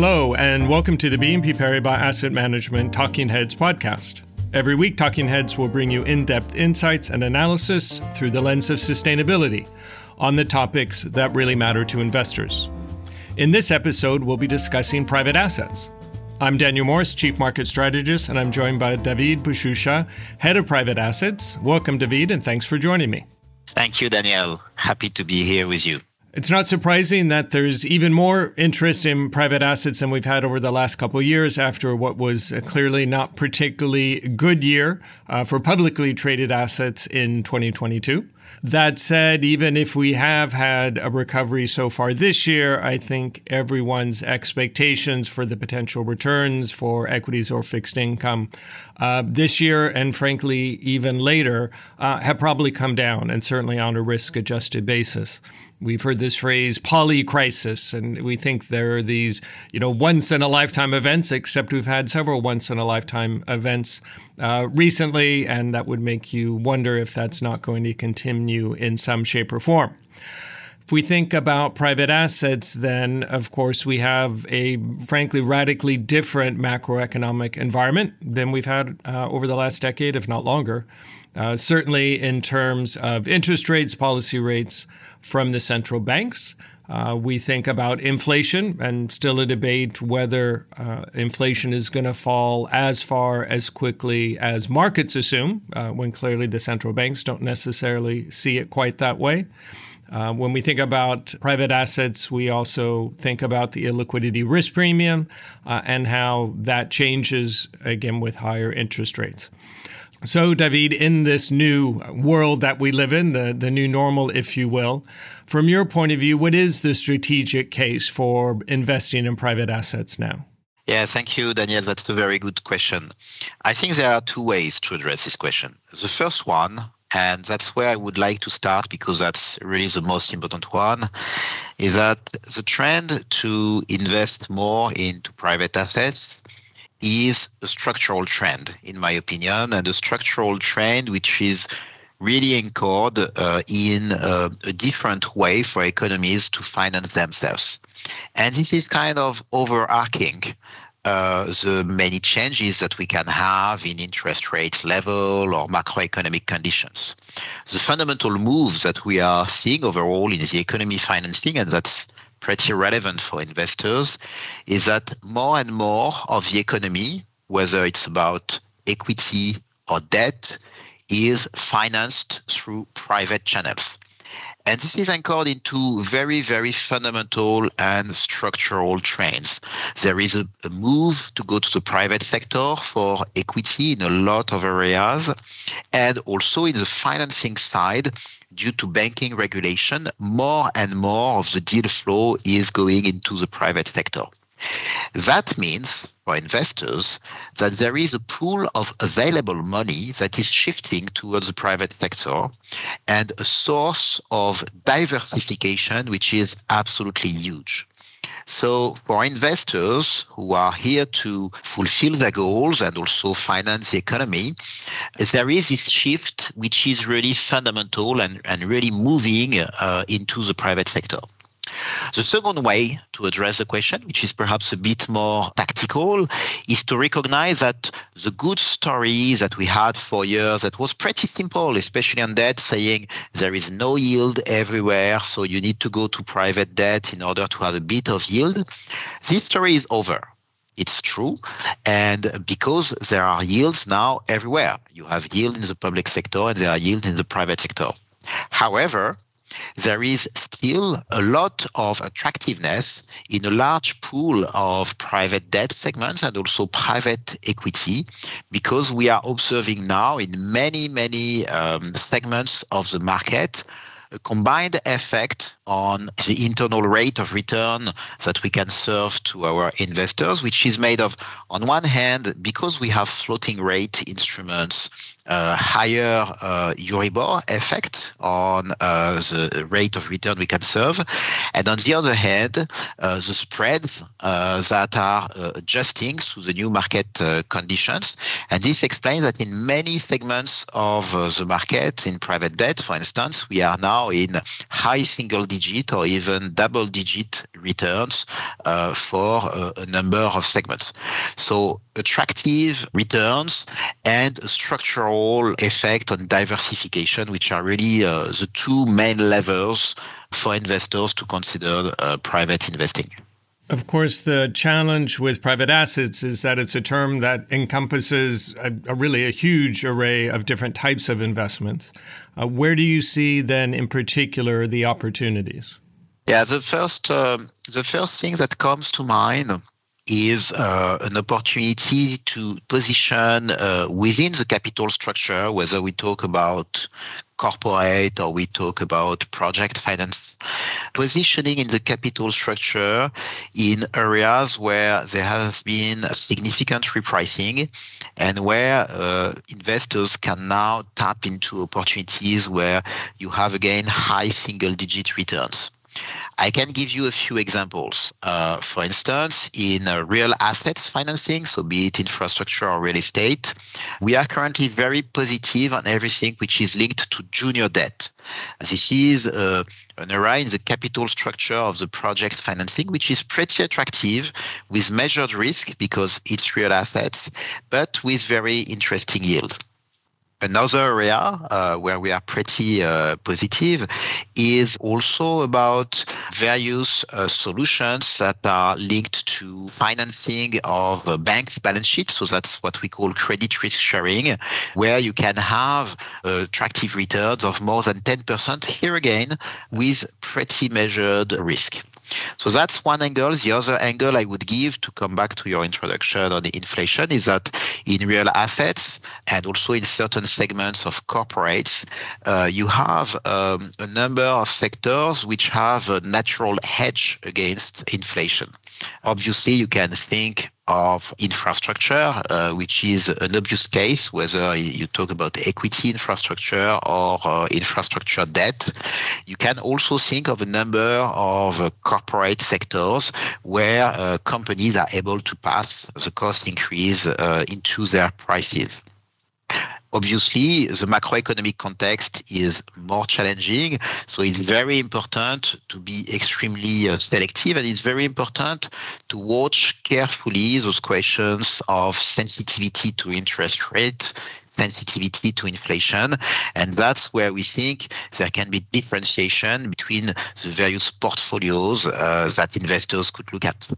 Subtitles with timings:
[0.00, 4.22] Hello, and welcome to the BNP Paribas Asset Management Talking Heads podcast.
[4.52, 8.70] Every week, Talking Heads will bring you in depth insights and analysis through the lens
[8.70, 9.68] of sustainability
[10.16, 12.70] on the topics that really matter to investors.
[13.38, 15.90] In this episode, we'll be discussing private assets.
[16.40, 20.08] I'm Daniel Morris, Chief Market Strategist, and I'm joined by David Bouchoucha,
[20.38, 21.58] Head of Private Assets.
[21.60, 23.26] Welcome, David, and thanks for joining me.
[23.66, 24.62] Thank you, Daniel.
[24.76, 25.98] Happy to be here with you.
[26.38, 30.60] It's not surprising that there's even more interest in private assets than we've had over
[30.60, 35.58] the last couple of years after what was clearly not particularly good year uh, for
[35.58, 38.28] publicly traded assets in 2022.
[38.62, 43.42] That said, even if we have had a recovery so far this year, I think
[43.48, 48.48] everyone's expectations for the potential returns for equities or fixed income
[48.98, 53.96] uh, this year and frankly even later uh, have probably come down and certainly on
[53.96, 55.40] a risk adjusted basis.
[55.80, 59.40] We've heard this phrase poly crisis, and we think there are these,
[59.72, 63.44] you know, once in a lifetime events, except we've had several once in a lifetime
[63.46, 64.02] events
[64.40, 68.96] uh, recently, and that would make you wonder if that's not going to continue in
[68.96, 69.94] some shape or form.
[70.88, 76.58] If we think about private assets, then of course we have a frankly radically different
[76.58, 80.86] macroeconomic environment than we've had uh, over the last decade, if not longer.
[81.36, 84.86] Uh, certainly in terms of interest rates, policy rates
[85.20, 86.54] from the central banks.
[86.88, 92.14] Uh, we think about inflation and still a debate whether uh, inflation is going to
[92.14, 97.42] fall as far as quickly as markets assume, uh, when clearly the central banks don't
[97.42, 99.44] necessarily see it quite that way.
[100.10, 105.28] Uh, when we think about private assets, we also think about the illiquidity risk premium
[105.66, 109.50] uh, and how that changes again with higher interest rates.
[110.24, 114.56] So, David, in this new world that we live in, the, the new normal, if
[114.56, 115.06] you will,
[115.46, 120.18] from your point of view, what is the strategic case for investing in private assets
[120.18, 120.44] now?
[120.88, 121.82] Yeah, thank you, Daniel.
[121.82, 123.10] That's a very good question.
[123.62, 125.76] I think there are two ways to address this question.
[125.90, 126.80] The first one,
[127.14, 131.08] and that's where I would like to start because that's really the most important one,
[131.78, 136.42] is that the trend to invest more into private assets
[137.02, 141.68] is a structural trend, in my opinion, and a structural trend which is
[142.20, 147.78] really anchored uh, in uh, a different way for economies to finance themselves.
[148.34, 150.42] And this is kind of overarching
[151.04, 157.14] uh, the many changes that we can have in interest rates level or macroeconomic conditions.
[157.70, 162.08] The fundamental moves that we are seeing overall in the economy financing, and that's
[162.40, 164.18] pretty relevant for investors
[164.66, 169.56] is that more and more of the economy, whether it's about equity
[169.88, 170.58] or debt,
[171.08, 173.98] is financed through private channels.
[174.66, 179.60] And this is anchored into very, very fundamental and structural trends.
[180.02, 184.10] There is a, a, move to go to the private sector for equity in a
[184.10, 185.30] lot of areas.
[185.92, 188.10] And also in the financing side,
[188.54, 193.46] due to banking regulation, more and more of the deal flow is going into the
[193.46, 194.24] private sector.
[195.14, 197.20] That means for investors
[197.56, 202.48] that there is a pool of available money that is shifting towards the private sector
[203.06, 207.86] and a source of diversification which is absolutely huge.
[208.46, 214.54] So for investors who are here to fulfill their goals and also finance the economy,
[215.32, 220.54] there is this shift which is really fundamental and, and really moving uh, into the
[220.54, 221.20] private sector.
[222.14, 226.26] The second way to address the question, which is perhaps a bit more tactical,
[226.68, 231.26] is to recognize that the good story that we had for years that was pretty
[231.26, 236.06] simple, especially on debt, saying there is no yield everywhere, so you need to go
[236.08, 238.56] to private debt in order to have a bit of yield.
[239.28, 240.20] This story is over.
[240.76, 241.38] It's true.
[241.84, 246.56] And because there are yields now everywhere, you have yield in the public sector and
[246.56, 247.88] there are yields in the private sector.
[248.50, 249.18] However,
[249.76, 256.22] there is still a lot of attractiveness in a large pool of private debt segments
[256.22, 258.06] and also private equity
[258.50, 263.64] because we are observing now in many, many um, segments of the market
[264.10, 267.88] a combined effect on the internal rate of return
[268.24, 271.16] that we can serve to our investors, which is made of,
[271.50, 279.14] on one hand, because we have floating rate instruments higher uh, Euribor effect on uh,
[279.14, 281.00] the rate of return we can serve.
[281.54, 282.66] And on the other hand,
[282.98, 287.06] uh, the spreads uh, that are uh, adjusting to the new market
[287.48, 288.16] conditions.
[288.50, 293.48] And this explains that in many segments of the market, in private debt, for instance,
[293.48, 294.40] we are now in
[294.70, 298.26] high single digit or even double digit returns
[298.94, 299.42] for
[299.76, 300.92] a number of segments.
[301.36, 303.66] So attractive returns
[304.04, 304.48] and a
[305.18, 309.94] structural effect on diversification, which are really uh, the two main levers
[310.32, 313.06] for investors to consider uh, private investing.
[313.70, 318.72] Of course, the challenge with private assets is that it's a term that encompasses a,
[318.88, 321.92] a really a huge array of different types of investments.
[322.34, 325.78] Uh, where do you see then, in particular, the opportunities?
[326.26, 327.38] Yeah, the first uh,
[327.70, 329.50] the first thing that comes to mind
[330.08, 336.88] is uh, an opportunity to position uh, within the capital structure, whether we talk about
[337.36, 340.36] corporate or we talk about project finance,
[340.92, 343.10] positioning in the capital structure
[343.54, 347.68] in areas where there has been significant repricing
[348.16, 352.82] and where uh, investors can now tap into opportunities where
[353.18, 355.70] you have again high single digit returns.
[356.40, 358.12] I can give you a few examples.
[358.22, 363.54] Uh, for instance, in uh, real assets financing, so be it infrastructure or real estate,
[364.00, 368.12] we are currently very positive on everything which is linked to junior debt.
[368.60, 369.64] This is uh,
[369.96, 374.32] an area in the capital structure of the project financing, which is pretty attractive
[374.70, 377.32] with measured risk because it's real assets,
[377.68, 379.58] but with very interesting yield.
[380.40, 383.88] Another area uh, where we are pretty uh, positive
[384.36, 391.88] is also about various uh, solutions that are linked to financing of a bank's balance
[391.88, 392.12] sheet.
[392.12, 394.38] So that's what we call credit risk sharing,
[394.74, 399.30] where you can have attractive returns of more than 10% here again
[399.72, 401.84] with pretty measured risk.
[402.36, 403.32] So that's one angle.
[403.32, 407.26] The other angle I would give to come back to your introduction on inflation is
[407.26, 407.50] that
[407.86, 409.00] in real assets
[409.30, 411.84] and also in certain segments of corporates,
[412.26, 418.52] uh, you have um, a number of sectors which have a natural hedge against inflation.
[419.04, 425.10] Obviously, you can think of infrastructure, uh, which is an obvious case, whether you talk
[425.10, 428.70] about equity infrastructure or uh, infrastructure debt.
[429.26, 433.12] You can also think of a number of uh, corporate sectors
[433.42, 438.82] where uh, companies are able to pass the cost increase uh, into their prices.
[439.92, 446.98] Obviously, the macroeconomic context is more challenging, so it's very important to be extremely uh,
[446.98, 448.68] selective, and it's very important
[449.08, 454.12] to watch carefully those questions of sensitivity to interest rate,
[454.48, 456.16] sensitivity to inflation.
[456.54, 462.56] And that's where we think there can be differentiation between the various portfolios uh, that
[462.56, 463.68] investors could look at.